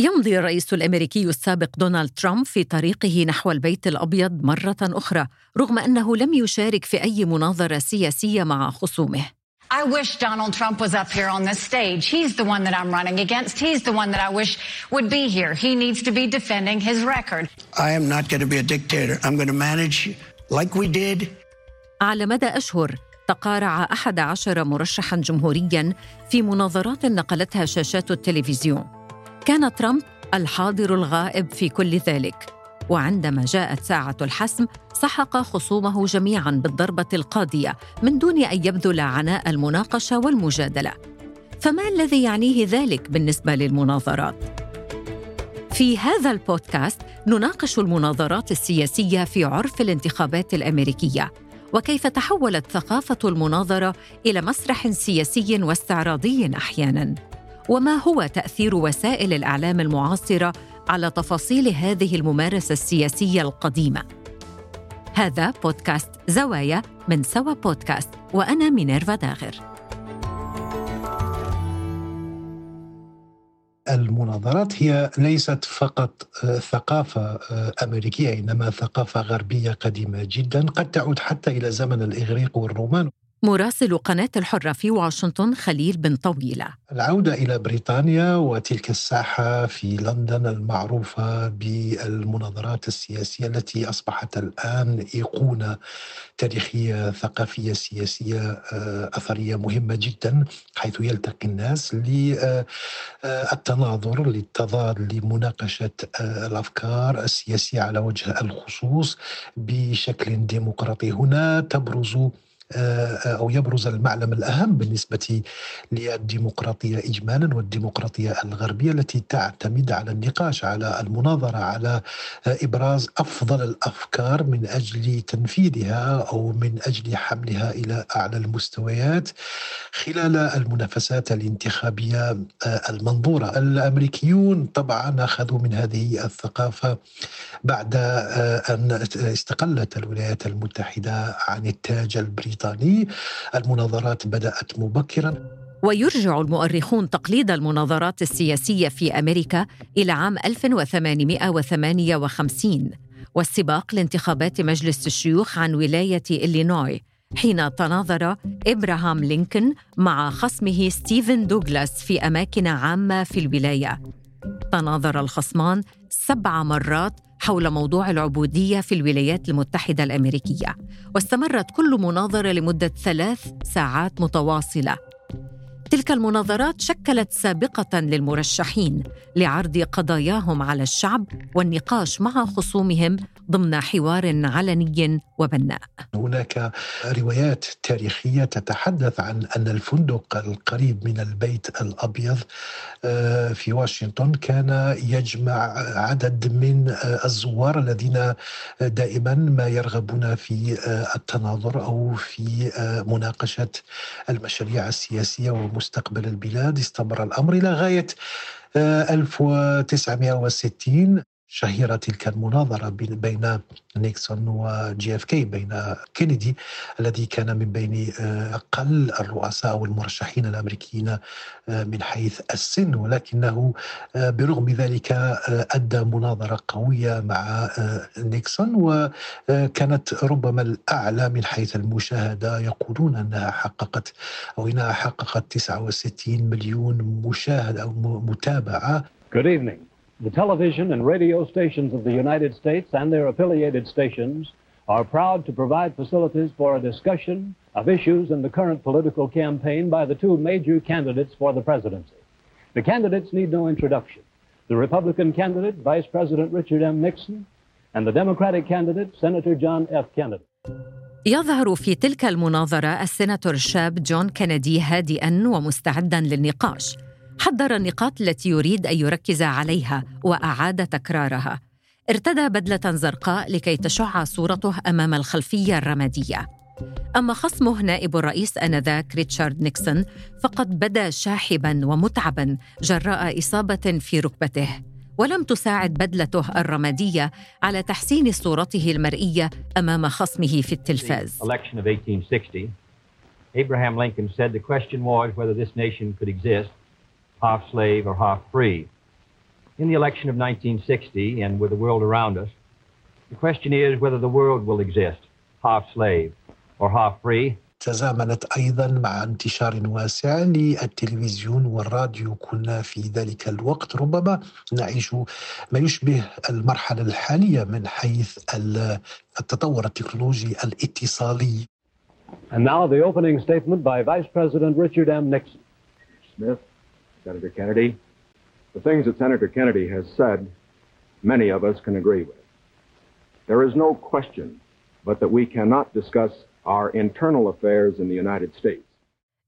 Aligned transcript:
يمضي 0.00 0.38
الرئيس 0.38 0.74
الامريكي 0.74 1.24
السابق 1.24 1.68
دونالد 1.78 2.10
ترامب 2.10 2.46
في 2.46 2.64
طريقه 2.64 3.24
نحو 3.24 3.50
البيت 3.50 3.86
الابيض 3.86 4.44
مره 4.44 4.76
أخرى 4.82 5.26
رغم 5.58 5.78
انه 5.78 6.16
لم 6.16 6.34
يشارك 6.34 6.84
في 6.84 7.02
اي 7.02 7.24
مناظره 7.24 7.78
سياسيه 7.78 8.44
مع 8.44 8.70
خصومه 8.70 9.24
I 9.70 9.82
wish 9.96 10.10
Donald 10.16 10.52
Trump 10.58 10.80
was 10.80 10.94
up 10.94 11.10
here 11.18 11.30
on 11.36 11.42
this 11.50 11.60
stage. 11.70 12.04
He's 12.16 12.32
the 12.40 12.46
one 12.54 12.62
that 12.66 12.74
I'm 12.80 12.90
running 12.98 13.18
against. 13.26 13.54
He's 13.66 13.82
the 13.88 13.96
one 14.02 14.10
that 14.14 14.22
I 14.28 14.30
wish 14.40 14.52
would 14.94 15.08
be 15.16 15.24
here. 15.36 15.52
He 15.64 15.70
needs 15.84 16.00
to 16.08 16.12
be 16.18 16.24
defending 16.38 16.78
his 16.88 16.98
record. 17.16 17.44
I 17.86 17.90
am 17.98 18.04
not 18.14 18.24
going 18.30 18.42
to 18.46 18.50
be 18.54 18.58
a 18.64 18.66
dictator. 18.74 19.14
I'm 19.24 19.36
going 19.40 19.52
to 19.54 19.60
manage 19.68 19.98
like 20.58 20.70
we 20.80 20.86
did. 20.88 21.28
على 22.00 22.26
مدى 22.26 22.46
أشهر 22.46 22.94
تقارع 23.28 23.88
أحد 23.92 24.18
عشر 24.18 24.64
مرشحا 24.64 25.16
جمهوريا 25.16 25.94
في 26.30 26.42
مناظرات 26.42 27.06
نقلتها 27.06 27.64
شاشات 27.64 28.10
التلفزيون 28.10 28.97
كان 29.48 29.74
ترامب 29.74 30.02
الحاضر 30.34 30.94
الغائب 30.94 31.50
في 31.50 31.68
كل 31.68 31.98
ذلك 31.98 32.54
وعندما 32.88 33.44
جاءت 33.44 33.82
ساعة 33.82 34.16
الحسم 34.22 34.66
سحق 34.94 35.36
خصومه 35.36 36.04
جميعا 36.04 36.50
بالضربة 36.50 37.06
القاضية 37.12 37.76
من 38.02 38.18
دون 38.18 38.44
أن 38.44 38.56
يبذل 38.66 39.00
عناء 39.00 39.50
المناقشة 39.50 40.18
والمجادلة. 40.18 40.92
فما 41.60 41.88
الذي 41.88 42.22
يعنيه 42.22 42.66
ذلك 42.66 43.10
بالنسبة 43.10 43.54
للمناظرات؟ 43.54 44.44
في 45.72 45.98
هذا 45.98 46.30
البودكاست 46.30 47.02
نناقش 47.26 47.78
المناظرات 47.78 48.50
السياسية 48.50 49.24
في 49.24 49.44
عرف 49.44 49.80
الانتخابات 49.80 50.54
الأمريكية 50.54 51.32
وكيف 51.72 52.06
تحولت 52.06 52.70
ثقافة 52.70 53.18
المناظرة 53.24 53.94
إلى 54.26 54.40
مسرح 54.40 54.90
سياسي 54.90 55.62
واستعراضي 55.62 56.50
أحيانا. 56.56 57.27
وما 57.68 57.94
هو 57.94 58.26
تأثير 58.26 58.74
وسائل 58.74 59.32
الإعلام 59.32 59.80
المعاصرة 59.80 60.52
على 60.88 61.10
تفاصيل 61.10 61.68
هذه 61.68 62.16
الممارسة 62.16 62.72
السياسية 62.72 63.42
القديمة؟ 63.42 64.02
هذا 65.14 65.50
بودكاست 65.50 66.10
زوايا 66.28 66.82
من 67.08 67.22
سوا 67.22 67.52
بودكاست 67.52 68.08
وأنا 68.34 68.70
مينيرفا 68.70 69.14
داغر. 69.14 69.54
المناظرات 73.90 74.82
هي 74.82 75.10
ليست 75.18 75.64
فقط 75.64 76.28
ثقافة 76.70 77.38
أمريكية 77.82 78.38
إنما 78.38 78.70
ثقافة 78.70 79.20
غربية 79.20 79.70
قديمة 79.70 80.18
جدا 80.22 80.66
قد 80.66 80.90
تعود 80.90 81.18
حتى 81.18 81.50
إلى 81.50 81.70
زمن 81.70 82.02
الإغريق 82.02 82.58
والرومان. 82.58 83.10
مراسل 83.42 83.98
قناة 83.98 84.28
الحرة 84.36 84.72
في 84.72 84.90
واشنطن 84.90 85.54
خليل 85.54 85.96
بن 85.96 86.16
طويلة. 86.16 86.66
العودة 86.92 87.34
إلى 87.34 87.58
بريطانيا 87.58 88.36
وتلك 88.36 88.90
الساحة 88.90 89.66
في 89.66 89.96
لندن 89.96 90.46
المعروفة 90.46 91.48
بالمناظرات 91.48 92.88
السياسية 92.88 93.46
التي 93.46 93.88
أصبحت 93.88 94.38
الآن 94.38 95.06
أيقونة 95.14 95.76
تاريخية 96.38 97.10
ثقافية 97.10 97.72
سياسية 97.72 98.40
آه، 98.72 99.10
أثرية 99.14 99.56
مهمة 99.56 99.94
جدا 99.94 100.44
حيث 100.76 101.00
يلتقي 101.00 101.48
الناس 101.48 101.94
للتناظر 103.24 104.26
للتضاد 104.26 105.12
لمناقشة 105.12 105.90
آه، 106.20 106.46
الأفكار 106.46 107.20
السياسية 107.20 107.80
على 107.80 107.98
وجه 107.98 108.40
الخصوص 108.40 109.18
بشكل 109.56 110.46
ديمقراطي. 110.46 111.10
هنا 111.10 111.60
تبرز 111.60 112.16
آه، 112.76 113.16
أو 113.16 113.50
يبرز 113.50 113.86
المعلم 113.86 114.32
الأهم 114.32 114.76
بالنسبة 114.76 115.42
للديمقراطية 115.92 116.98
اجمالا 116.98 117.56
والديمقراطية 117.56 118.34
الغربية 118.44 118.92
التي 118.92 119.22
تعتمد 119.28 119.92
على 119.92 120.10
النقاش 120.10 120.64
على 120.64 121.00
المناظرة 121.00 121.58
على 121.58 122.00
إبراز 122.46 123.08
أفضل 123.18 123.62
الأفكار 123.62 124.44
من 124.44 124.66
أجل 124.66 125.20
تنفيذها 125.20 126.26
أو 126.32 126.52
من 126.52 126.78
أجل 126.86 127.16
حملها 127.16 127.70
إلى 127.70 128.04
أعلى 128.16 128.36
المستويات 128.36 129.28
خلال 129.92 130.36
المنافسات 130.36 131.32
الانتخابية 131.32 132.30
آه، 132.66 132.82
المنظورة. 132.90 133.58
الأمريكيون 133.58 134.66
طبعا 134.66 135.24
أخذوا 135.24 135.58
من 135.58 135.74
هذه 135.74 136.24
الثقافة 136.24 136.98
بعد 137.64 137.96
آه، 137.96 138.62
أن 138.74 138.92
استقلت 139.16 139.96
الولايات 139.96 140.46
المتحدة 140.46 141.36
عن 141.48 141.66
التاج 141.66 142.16
البريطاني 142.16 142.57
البريطاني. 142.64 143.08
المناظرات 143.54 144.26
بدأت 144.26 144.78
مبكرا. 144.78 145.34
ويرجع 145.82 146.40
المؤرخون 146.40 147.10
تقليد 147.10 147.50
المناظرات 147.50 148.22
السياسية 148.22 148.88
في 148.88 149.18
أمريكا 149.18 149.66
إلى 149.98 150.12
عام 150.12 150.36
1858 150.44 152.90
والسباق 153.34 153.94
لانتخابات 153.94 154.60
مجلس 154.60 155.06
الشيوخ 155.06 155.58
عن 155.58 155.74
ولاية 155.74 156.22
إلينوي 156.30 157.02
حين 157.36 157.74
تناظر 157.74 158.36
إبراهام 158.66 159.18
لينكولن 159.18 159.74
مع 159.96 160.30
خصمه 160.30 160.88
ستيفن 160.88 161.46
دوغلاس 161.46 162.02
في 162.02 162.26
أماكن 162.26 162.66
عامة 162.66 163.24
في 163.24 163.40
الولاية. 163.40 164.02
تناظر 164.72 165.20
الخصمان 165.20 165.82
سبع 166.10 166.62
مرات 166.62 167.20
حول 167.40 167.70
موضوع 167.70 168.10
العبودية 168.10 168.80
في 168.80 168.94
الولايات 168.94 169.48
المتحدة 169.48 170.04
الأمريكية 170.04 170.76
واستمرت 171.14 171.70
كل 171.70 171.96
مناظرة 172.00 172.52
لمدة 172.52 172.88
ثلاث 172.88 173.52
ساعات 173.64 174.20
متواصلة. 174.20 174.96
تلك 175.90 176.10
المناظرات 176.10 176.80
شكلت 176.80 177.32
سابقة 177.32 178.00
للمرشحين 178.00 179.02
لعرض 179.36 179.78
قضاياهم 179.78 180.62
على 180.62 180.82
الشعب 180.82 181.26
والنقاش 181.54 182.20
مع 182.20 182.44
خصومهم 182.44 183.16
ضمن 183.50 183.80
حوار 183.80 184.46
علني 184.46 185.20
وبناء. 185.38 185.80
هناك 186.14 186.72
روايات 187.04 187.64
تاريخية 187.82 188.44
تتحدث 188.44 189.20
عن 189.20 189.46
أن 189.56 189.68
الفندق 189.68 190.36
القريب 190.36 191.04
من 191.04 191.20
البيت 191.20 191.82
الأبيض 191.82 192.38
آه، 193.04 193.52
في 193.52 193.72
واشنطن 193.72 194.32
كان 194.32 194.96
يجمع 195.02 195.54
عدد 195.96 196.52
من 196.52 196.88
آه، 196.88 197.24
الزوار 197.24 197.78
الذين 197.78 198.34
دائما 198.80 199.34
ما 199.34 199.68
يرغبون 199.68 200.34
في 200.34 200.78
آه، 200.86 201.06
التناظر 201.16 201.84
أو 201.84 202.14
في 202.14 202.72
مناقشة 203.06 203.68
المشاريع 204.30 204.88
السياسية 204.88 205.50
ومستقبل 205.50 206.24
البلاد 206.24 206.78
استمر 206.78 207.22
الأمر 207.22 207.52
إلى 207.52 207.72
غاية 207.72 208.06
1960 208.76 211.22
شهيرة 211.48 211.96
تلك 211.96 212.28
المناظرة 212.28 212.88
بين 212.88 213.60
نيكسون 213.96 214.48
و 214.48 215.14
JFK 215.14 215.44
بين 215.44 215.94
كينيدي 216.14 216.56
الذي 217.00 217.26
كان 217.26 217.56
من 217.58 217.72
بين 217.72 218.12
آه، 218.20 218.54
أقل 218.54 219.12
الرؤساء 219.20 219.76
والمرشحين 219.76 220.46
الأمريكيين 220.46 221.08
آه، 221.68 221.84
من 221.84 222.02
حيث 222.02 222.40
السن 222.54 222.94
ولكنه 222.94 223.74
آه، 224.16 224.30
برغم 224.30 224.68
ذلك 224.68 225.12
أدى 225.74 226.04
مناظرة 226.04 226.60
قوية 226.68 227.20
مع 227.20 227.70
نيكسون 228.18 228.74
وكانت 229.48 230.24
ربما 230.24 230.62
الأعلى 230.62 231.28
من 231.28 231.44
حيث 231.44 231.76
المشاهدة 231.76 232.58
يقولون 232.58 233.16
أنها 233.16 233.50
حققت 233.50 234.12
أو 234.58 234.68
إنها 234.68 234.92
حققت 234.92 235.44
69 235.50 236.42
مليون 236.42 237.22
مشاهد 237.24 237.78
أو 237.78 237.92
متابعة 238.26 239.04
Good 239.30 239.46
evening. 239.46 239.87
The 240.21 240.29
television 240.29 240.93
and 240.93 241.05
radio 241.05 241.45
stations 241.45 241.93
of 241.93 242.03
the 242.03 242.13
United 242.13 242.55
States 242.55 242.89
and 242.93 243.11
their 243.11 243.27
affiliated 243.27 243.87
stations 243.87 244.51
are 244.87 245.03
proud 245.03 245.45
to 245.45 245.51
provide 245.51 245.95
facilities 245.95 246.51
for 246.57 246.75
a 246.75 246.79
discussion 246.79 247.55
of 247.75 247.89
issues 247.89 248.31
in 248.31 248.41
the 248.41 248.49
current 248.49 248.83
political 248.83 249.27
campaign 249.27 249.89
by 249.89 250.05
the 250.05 250.15
two 250.15 250.37
major 250.37 250.79
candidates 250.79 251.33
for 251.39 251.53
the 251.53 251.61
presidency. 251.61 252.19
The 252.73 252.81
candidates 252.81 253.33
need 253.33 253.51
no 253.51 253.67
introduction. 253.67 254.21
The 254.67 254.75
Republican 254.75 255.33
candidate, 255.33 255.75
Vice 255.75 256.05
President 256.11 256.51
Richard 256.51 256.81
M. 256.81 257.01
Nixon, 257.01 257.45
and 257.93 258.07
the 258.07 258.11
Democratic 258.11 258.67
candidate, 258.67 259.09
Senator 259.19 259.55
John 259.55 259.87
F. 259.91 260.05
Kennedy. 260.15 260.43
يظهر 261.25 261.75
في 261.75 261.95
تلك 261.95 262.25
المناظرة 262.25 262.87
السيناتور 262.87 263.53
الشاب 263.53 264.03
جون 264.03 264.29
كينيدي 264.29 264.81
هادئا 264.81 265.43
ومستعدا 265.47 266.21
للنقاش 266.21 266.97
حضر 267.40 267.76
النقاط 267.76 268.20
التي 268.20 268.48
يريد 268.48 268.86
أن 268.86 268.96
يركز 268.96 269.42
عليها 269.42 270.04
وأعاد 270.24 270.86
تكرارها. 270.86 271.60
ارتدى 272.10 272.48
بدلة 272.48 272.96
زرقاء 272.96 273.52
لكي 273.52 273.76
تشع 273.76 274.24
صورته 274.24 274.74
أمام 274.86 275.14
الخلفية 275.14 275.78
الرمادية. 275.78 276.46
أما 277.16 277.34
خصمه 277.34 277.82
نائب 277.82 278.16
الرئيس 278.16 278.58
آنذاك 278.58 279.14
ريتشارد 279.16 279.62
نيكسون 279.62 280.04
فقد 280.42 280.78
بدا 280.78 281.10
شاحبا 281.10 281.86
ومتعبا 281.86 282.56
جراء 282.82 283.38
إصابة 283.38 283.98
في 284.00 284.20
ركبته 284.20 284.68
ولم 285.18 285.44
تساعد 285.44 285.94
بدلته 285.94 286.60
الرمادية 286.60 287.30
على 287.62 287.82
تحسين 287.82 288.32
صورته 288.32 288.90
المرئية 288.90 289.50
أمام 289.76 290.08
خصمه 290.08 290.60
في 290.62 290.72
التلفاز. 290.72 291.38
Abraham 293.56 293.96
Lincoln 293.96 294.28
said 294.36 294.52
the 294.52 294.60
question 294.60 295.02
was 295.04 295.28
whether 295.34 295.54
this 295.54 295.72
nation 295.74 296.14
could 296.18 296.28
exist. 296.28 296.70
half 297.41 297.61
slave 297.71 298.07
or 298.07 298.15
half 298.15 298.39
free. 298.51 298.87
in 299.79 299.87
the 299.87 299.95
election 299.95 300.29
of 300.29 300.35
1960 300.35 301.41
and 301.41 301.59
with 301.59 301.71
the 301.71 301.75
world 301.75 302.03
around 302.03 302.37
us, 302.37 302.49
the 303.29 303.35
question 303.35 303.73
is 303.73 303.99
whether 303.99 304.19
the 304.19 304.29
world 304.29 304.65
will 304.65 304.79
exist 304.79 305.19
half 305.63 305.85
slave 305.93 306.33
or 306.79 306.89
half 306.89 307.21
free 307.21 307.57
تزامنت 307.79 308.45
ايضا 308.57 308.87
مع 308.87 309.23
انتشار 309.23 309.81
واسع 309.87 310.39
للتلفزيون 310.39 311.65
والراديو 311.65 312.35
كنا 312.35 312.81
في 312.81 313.01
ذلك 313.01 313.49
الوقت 313.49 313.95
ربما 313.95 314.39
نعيش 314.73 315.13
ما 315.71 315.79
يشبه 315.79 316.23
المرحله 316.49 317.01
الحاليه 317.01 317.63
من 317.63 317.87
حيث 317.87 318.37
التطور 319.39 319.85
التكنولوجي 319.85 320.55
الاتصالي. 320.63 321.65
And 322.51 322.63
now 322.63 322.87
the 322.87 323.03
opening 323.03 323.39
statement 323.39 323.83
by 323.83 324.01
Vice 324.03 324.27
President 324.33 324.77
Richard 324.77 325.09
M. 325.09 325.29
Nixon. 325.29 325.59
Smith, 326.35 326.59
Senator 327.28 327.52
Kennedy, 327.58 327.88
the 328.76 328.82
things 328.88 329.02
that 329.06 329.16
Senator 329.24 329.48
Kennedy 329.56 329.86
has 329.96 330.04
said, 330.20 330.38
many 331.32 331.48
of 331.56 331.60
us 331.70 331.76
can 331.86 331.94
agree 332.02 332.24
with. 332.30 332.42
There 333.50 333.62
is 333.68 333.72
no 333.84 333.90
question 334.12 334.48
but 335.08 335.16
that 335.20 335.30
we 335.38 335.44
cannot 335.56 335.86
discuss 336.00 336.32
our 336.74 336.86
internal 337.02 337.44
affairs 337.52 337.94
in 338.02 338.06
the 338.12 338.18
United 338.24 338.50
States. 338.60 338.84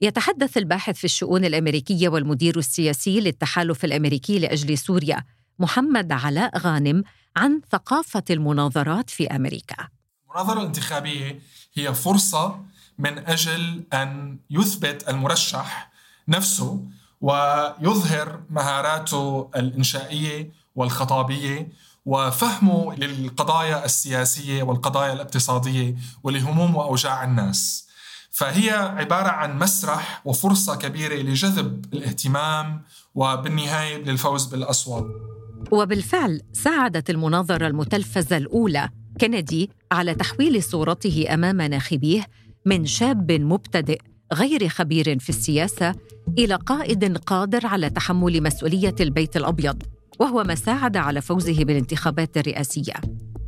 يتحدث 0.02 0.56
الباحث 0.56 0.96
في 0.96 1.04
الشؤون 1.04 1.44
الأمريكية 1.44 2.08
والمدير 2.08 2.58
السياسي 2.58 3.20
للتحالف 3.20 3.84
الأمريكي 3.84 4.38
لأجل 4.38 4.78
سوريا 4.78 5.24
محمد 5.58 6.12
علاء 6.12 6.58
غانم 6.58 7.04
عن 7.36 7.60
ثقافة 7.70 8.24
المناظرات 8.30 9.10
في 9.10 9.26
أمريكا. 9.26 9.88
المناظرة 10.24 10.60
الانتخابية 10.60 11.38
هي 11.74 11.94
فرصة 11.94 12.60
من 12.98 13.18
أجل 13.18 13.84
أن 13.92 14.38
يثبت 14.50 15.08
المرشح 15.08 15.90
نفسه 16.28 16.80
ويظهر 17.20 18.40
مهاراته 18.50 19.50
الإنشائية 19.56 20.50
والخطابية 20.74 21.68
وفهمه 22.06 22.94
للقضايا 22.94 23.84
السياسية 23.84 24.62
والقضايا 24.62 25.12
الاقتصادية 25.12 25.96
ولهموم 26.22 26.76
وأوجاع 26.76 27.24
الناس. 27.24 27.88
فهي 28.30 28.70
عبارة 28.70 29.28
عن 29.28 29.58
مسرح 29.58 30.22
وفرصة 30.24 30.76
كبيرة 30.76 31.14
لجذب 31.14 31.84
الاهتمام 31.92 32.82
وبالنهاية 33.14 33.96
للفوز 33.96 34.46
بالاصوات. 34.46 35.06
وبالفعل 35.72 36.42
ساعدت 36.52 37.10
المناظرة 37.10 37.66
المتلفزة 37.66 38.36
الأولى 38.36 38.88
كندي 39.20 39.70
على 39.92 40.14
تحويل 40.14 40.62
صورته 40.62 41.26
أمام 41.34 41.62
ناخبيه 41.62 42.26
من 42.66 42.86
شاب 42.86 43.32
مبتدئ 43.32 44.00
غير 44.34 44.68
خبير 44.68 45.18
في 45.18 45.28
السياسة 45.28 45.94
إلى 46.38 46.54
قائد 46.54 47.16
قادر 47.18 47.66
على 47.66 47.90
تحمل 47.90 48.42
مسؤولية 48.42 48.94
البيت 49.00 49.36
الأبيض 49.36 49.82
وهو 50.18 50.44
ما 50.44 50.54
ساعد 50.54 50.96
على 50.96 51.20
فوزه 51.20 51.64
بالانتخابات 51.64 52.36
الرئاسية. 52.36 52.94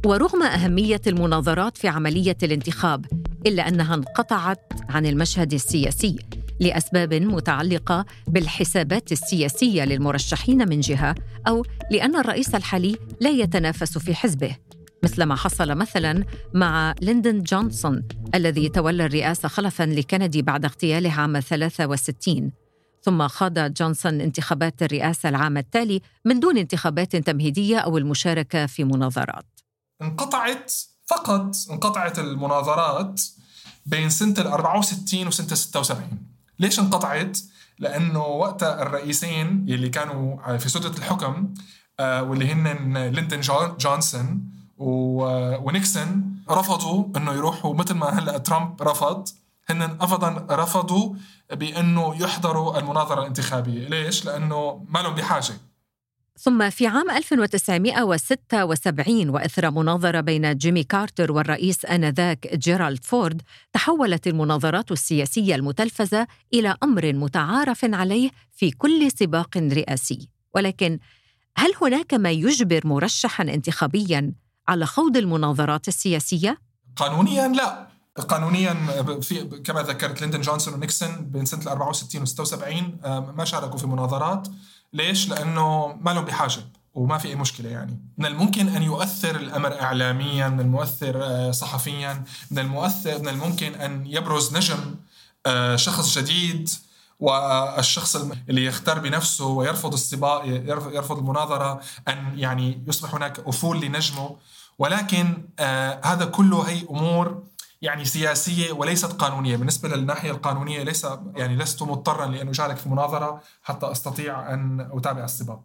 ورغم 0.06 0.42
أهمية 0.42 1.00
المناظرات 1.06 1.76
في 1.76 1.88
عملية 1.88 2.36
الانتخاب 2.42 3.06
إلا 3.46 3.68
أنها 3.68 3.94
انقطعت 3.94 4.72
عن 4.88 5.06
المشهد 5.06 5.52
السياسي 5.52 6.16
لأسباب 6.60 7.14
متعلقة 7.14 8.04
بالحسابات 8.28 9.12
السياسية 9.12 9.84
للمرشحين 9.84 10.68
من 10.68 10.80
جهة 10.80 11.14
أو 11.48 11.64
لأن 11.90 12.16
الرئيس 12.16 12.54
الحالي 12.54 12.96
لا 13.20 13.30
يتنافس 13.30 13.98
في 13.98 14.14
حزبه. 14.14 14.56
مثل 15.04 15.22
ما 15.22 15.36
حصل 15.36 15.74
مثلا 15.74 16.24
مع 16.54 16.94
ليندون 17.00 17.42
جونسون 17.42 18.08
الذي 18.34 18.68
تولى 18.68 19.06
الرئاسة 19.06 19.48
خلفا 19.48 19.82
لكينيدي 19.82 20.42
بعد 20.42 20.64
اغتياله 20.64 21.12
عام 21.12 21.40
63 21.40 22.52
ثم 23.02 23.28
خاض 23.28 23.58
جونسون 23.58 24.20
انتخابات 24.20 24.82
الرئاسة 24.82 25.28
العام 25.28 25.56
التالي 25.56 26.00
من 26.24 26.40
دون 26.40 26.58
انتخابات 26.58 27.16
تمهيدية 27.16 27.78
أو 27.78 27.98
المشاركة 27.98 28.66
في 28.66 28.84
مناظرات. 28.84 29.60
انقطعت 30.02 30.72
فقط 31.06 31.56
انقطعت 31.70 32.18
المناظرات 32.18 33.20
بين 33.86 34.10
سنة 34.10 34.34
ال 34.38 34.46
64 34.46 35.26
وسنة 35.26 35.54
76 35.54 36.18
ليش 36.58 36.78
انقطعت؟ 36.80 37.38
لأنه 37.78 38.26
وقتها 38.26 38.82
الرئيسين 38.82 39.66
اللي 39.68 39.88
كانوا 39.88 40.56
في 40.56 40.68
سدة 40.68 40.98
الحكم 40.98 41.54
آه، 42.00 42.22
واللي 42.22 42.52
هن 42.52 42.96
ليندون 43.08 43.40
جونسون 43.78 44.52
ونيكسون 44.82 46.36
رفضوا 46.50 47.04
إنه 47.16 47.32
يروحوا 47.32 47.74
مثل 47.74 47.94
ما 47.94 48.18
هلأ 48.18 48.38
ترامب 48.38 48.82
رفض 48.82 49.28
هن 49.68 49.82
ابدا 49.82 50.46
رفضوا 50.50 51.14
بإنه 51.52 52.22
يحضروا 52.22 52.78
المناظرة 52.78 53.20
الانتخابية، 53.20 53.88
ليش؟ 53.88 54.24
لأنه 54.24 54.84
ما 54.88 54.98
لهم 54.98 55.14
بحاجة. 55.14 55.54
ثم 56.38 56.70
في 56.70 56.86
عام 56.86 57.10
1976 57.10 59.30
وإثر 59.30 59.70
مناظرة 59.70 60.20
بين 60.20 60.56
جيمي 60.56 60.84
كارتر 60.84 61.32
والرئيس 61.32 61.84
آنذاك 61.84 62.56
جيرالد 62.56 63.04
فورد 63.04 63.42
تحولت 63.72 64.26
المناظرات 64.26 64.92
السياسية 64.92 65.54
المتلفزة 65.54 66.26
إلى 66.54 66.76
أمر 66.82 67.12
متعارف 67.12 67.84
عليه 67.84 68.30
في 68.52 68.70
كل 68.70 69.10
سباق 69.10 69.56
رئاسي 69.56 70.28
ولكن 70.54 70.98
هل 71.56 71.72
هناك 71.82 72.14
ما 72.14 72.30
يجبر 72.30 72.86
مرشحا 72.86 73.44
انتخابيا 73.44 74.32
على 74.68 74.86
خوض 74.86 75.16
المناظرات 75.16 75.88
السياسية؟ 75.88 76.58
قانونيا 76.96 77.48
لا. 77.48 77.88
قانونيا 78.28 78.74
في 79.20 79.44
كما 79.44 79.82
ذكرت 79.82 80.20
ليندون 80.20 80.40
جونسون 80.40 80.74
ونيكسون 80.74 81.30
بين 81.30 81.44
سنة 81.44 81.62
ال 81.62 81.68
64 81.68 82.22
و 82.22 82.24
76 82.24 82.98
ما 83.36 83.44
شاركوا 83.44 83.78
في 83.78 83.86
مناظرات. 83.86 84.48
ليش؟ 84.92 85.28
لأنه 85.28 85.96
ما 86.00 86.10
لهم 86.10 86.24
بحاجة 86.24 86.62
وما 86.94 87.18
في 87.18 87.28
أي 87.28 87.34
مشكلة 87.34 87.68
يعني. 87.68 87.98
من 88.18 88.26
الممكن 88.26 88.68
أن 88.68 88.82
يؤثر 88.82 89.36
الأمر 89.36 89.80
اعلاميا 89.80 90.48
من 90.48 90.60
المؤثر 90.60 91.24
آه، 91.24 91.50
صحفيا 91.50 92.24
من 92.50 92.58
المؤثر 92.58 93.18
من 93.18 93.28
الممكن 93.28 93.74
أن 93.74 94.06
يبرز 94.06 94.56
نجم 94.56 94.94
آه، 95.46 95.76
شخص 95.76 96.18
جديد 96.18 96.70
والشخص 97.22 98.16
اللي 98.48 98.64
يختار 98.64 98.98
بنفسه 98.98 99.46
ويرفض 99.46 99.92
السباق 99.92 100.46
يرفض 100.94 101.18
المناظرة 101.18 101.80
أن 102.08 102.38
يعني 102.38 102.84
يصبح 102.86 103.14
هناك 103.14 103.38
أفول 103.38 103.80
لنجمه 103.80 104.36
ولكن 104.78 105.48
آه 105.58 106.00
هذا 106.04 106.24
كله 106.24 106.62
هي 106.68 106.86
أمور 106.90 107.42
يعني 107.82 108.04
سياسية 108.04 108.72
وليست 108.72 109.12
قانونية، 109.12 109.56
بالنسبة 109.56 109.88
للناحية 109.88 110.30
القانونية 110.30 110.82
ليس 110.82 111.06
يعني 111.36 111.56
لست 111.56 111.82
مضطرا 111.82 112.26
لأن 112.26 112.48
أشارك 112.48 112.76
في 112.76 112.88
مناظرة 112.88 113.40
حتى 113.62 113.90
أستطيع 113.90 114.54
أن 114.54 114.90
أتابع 114.92 115.24
السباق. 115.24 115.60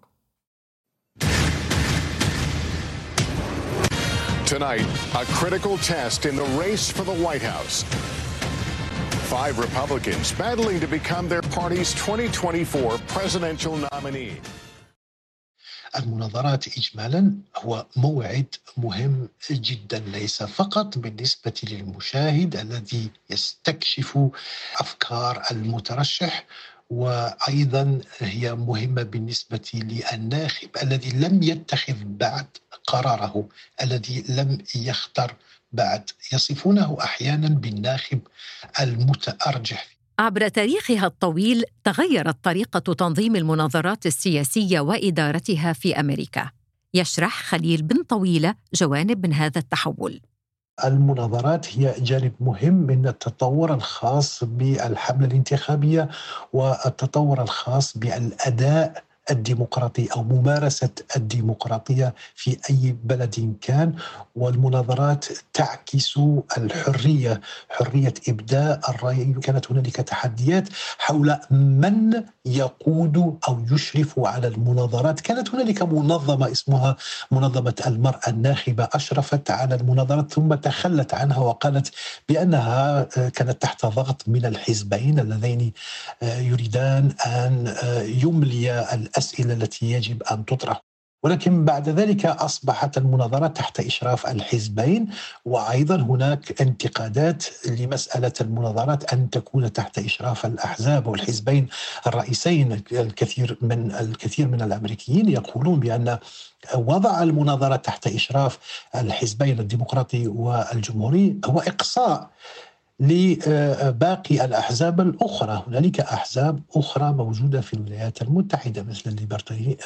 Tonight, 4.45 4.87
a 5.13 5.25
critical 5.39 5.77
test 5.77 6.25
in 6.25 6.35
the 6.37 6.47
race 6.61 6.89
for 6.89 7.03
the 7.03 7.17
White 7.25 7.41
House. 7.41 7.83
Five 9.29 9.59
Republicans 9.59 10.31
battling 10.31 10.79
to 10.79 10.87
become 10.87 11.27
their 11.27 11.41
party's 11.41 11.93
2024 11.93 12.97
presidential 13.07 13.75
nominee. 13.91 14.41
المناظرات 15.95 16.67
اجمالا 16.77 17.33
هو 17.57 17.85
موعد 17.95 18.55
مهم 18.77 19.29
جدا 19.51 19.99
ليس 19.99 20.43
فقط 20.43 20.97
بالنسبة 20.97 21.53
للمشاهد 21.63 22.55
الذي 22.55 23.11
يستكشف 23.29 24.19
أفكار 24.79 25.43
المترشح 25.51 26.45
وأيضا 26.89 28.01
هي 28.19 28.55
مهمة 28.55 29.03
بالنسبة 29.03 29.69
للناخب 29.73 30.69
الذي 30.83 31.09
لم 31.09 31.43
يتخذ 31.43 31.95
بعد 32.03 32.47
قراره 32.87 33.49
الذي 33.81 34.23
لم 34.29 34.57
يختر 34.75 35.35
بعد 35.71 36.09
يصفونه 36.33 36.97
أحيانا 37.01 37.49
بالناخب 37.49 38.19
المتأرجح. 38.79 39.87
عبر 40.19 40.47
تاريخها 40.47 41.05
الطويل 41.07 41.63
تغيرت 41.83 42.43
طريقة 42.43 42.79
تنظيم 42.93 43.35
المناظرات 43.35 44.05
السياسية 44.05 44.79
وإدارتها 44.79 45.73
في 45.73 45.99
أمريكا. 45.99 46.49
يشرح 46.93 47.43
خليل 47.43 47.81
بن 47.81 48.03
طويلة 48.03 48.55
جوانب 48.73 49.25
من 49.25 49.33
هذا 49.33 49.59
التحول. 49.59 50.21
المناظرات 50.85 51.77
هي 51.77 51.93
جانب 51.99 52.33
مهم 52.39 52.73
من 52.73 53.07
التطور 53.07 53.73
الخاص 53.73 54.43
بالحملة 54.43 55.27
الانتخابية 55.27 56.09
والتطور 56.53 57.41
الخاص 57.41 57.97
بالأداء 57.97 59.03
الديمقراطي 59.31 60.07
أو 60.15 60.23
ممارسة 60.23 60.89
الديمقراطية 61.15 62.13
في 62.35 62.57
أي 62.69 62.95
بلد 63.03 63.55
كان 63.61 63.93
والمناظرات 64.35 65.25
تعكس 65.53 66.19
الحرية 66.57 67.41
حرية 67.69 68.13
إبداء 68.29 68.79
الرأي. 68.89 69.33
كانت 69.33 69.71
هنالك 69.71 69.95
تحديات 69.95 70.69
حول 70.97 71.37
من 71.51 72.23
يقود 72.45 73.37
أو 73.47 73.65
يشرف 73.71 74.19
على 74.19 74.47
المناظرات. 74.47 75.19
كانت 75.19 75.49
هنالك 75.49 75.81
منظمة 75.83 76.51
اسمها 76.51 76.95
منظمة 77.31 77.75
المرأة 77.87 78.21
الناخبة 78.27 78.87
أشرفت 78.93 79.51
على 79.51 79.75
المناظرات 79.75 80.33
ثم 80.33 80.53
تخلت 80.53 81.13
عنها 81.13 81.37
وقالت 81.37 81.91
بأنها 82.29 83.03
كانت 83.03 83.61
تحت 83.61 83.85
ضغط 83.85 84.23
من 84.27 84.45
الحزبين 84.45 85.19
اللذين 85.19 85.73
يريدان 86.21 87.11
أن 87.25 87.73
يمليا 88.23 88.93
الأسئلة 89.17 89.53
التي 89.53 89.91
يجب 89.91 90.23
أن 90.23 90.45
تطرح. 90.45 90.81
ولكن 91.23 91.65
بعد 91.65 91.89
ذلك 91.89 92.25
أصبحت 92.25 92.97
المناظرات 92.97 93.57
تحت 93.57 93.79
إشراف 93.79 94.27
الحزبين 94.27 95.07
وأيضا 95.45 95.95
هناك 95.95 96.61
انتقادات 96.61 97.45
لمسألة 97.65 98.33
المناظرات 98.41 99.13
أن 99.13 99.29
تكون 99.29 99.73
تحت 99.73 99.99
إشراف 99.99 100.45
الأحزاب 100.45 101.07
والحزبين 101.07 101.67
الرئيسين. 102.07 102.83
الكثير 102.91 103.57
من 103.61 103.91
الكثير 103.91 104.47
من 104.47 104.61
الأمريكيين 104.61 105.29
يقولون 105.29 105.79
بأن 105.79 106.17
وضع 106.75 107.23
المناظرة 107.23 107.75
تحت 107.75 108.07
إشراف 108.07 108.59
الحزبين 108.95 109.59
الديمقراطي 109.59 110.27
والجمهوري 110.27 111.39
هو 111.45 111.59
إقصاء 111.59 112.29
لباقي 112.99 114.45
الأحزاب 114.45 115.01
الأخرى 115.01 115.63
هنالك 115.67 115.99
أحزاب 115.99 116.59
أخرى 116.75 117.13
موجودة 117.13 117.61
في 117.61 117.73
الولايات 117.73 118.21
المتحدة 118.21 118.83
مثل 118.83 119.15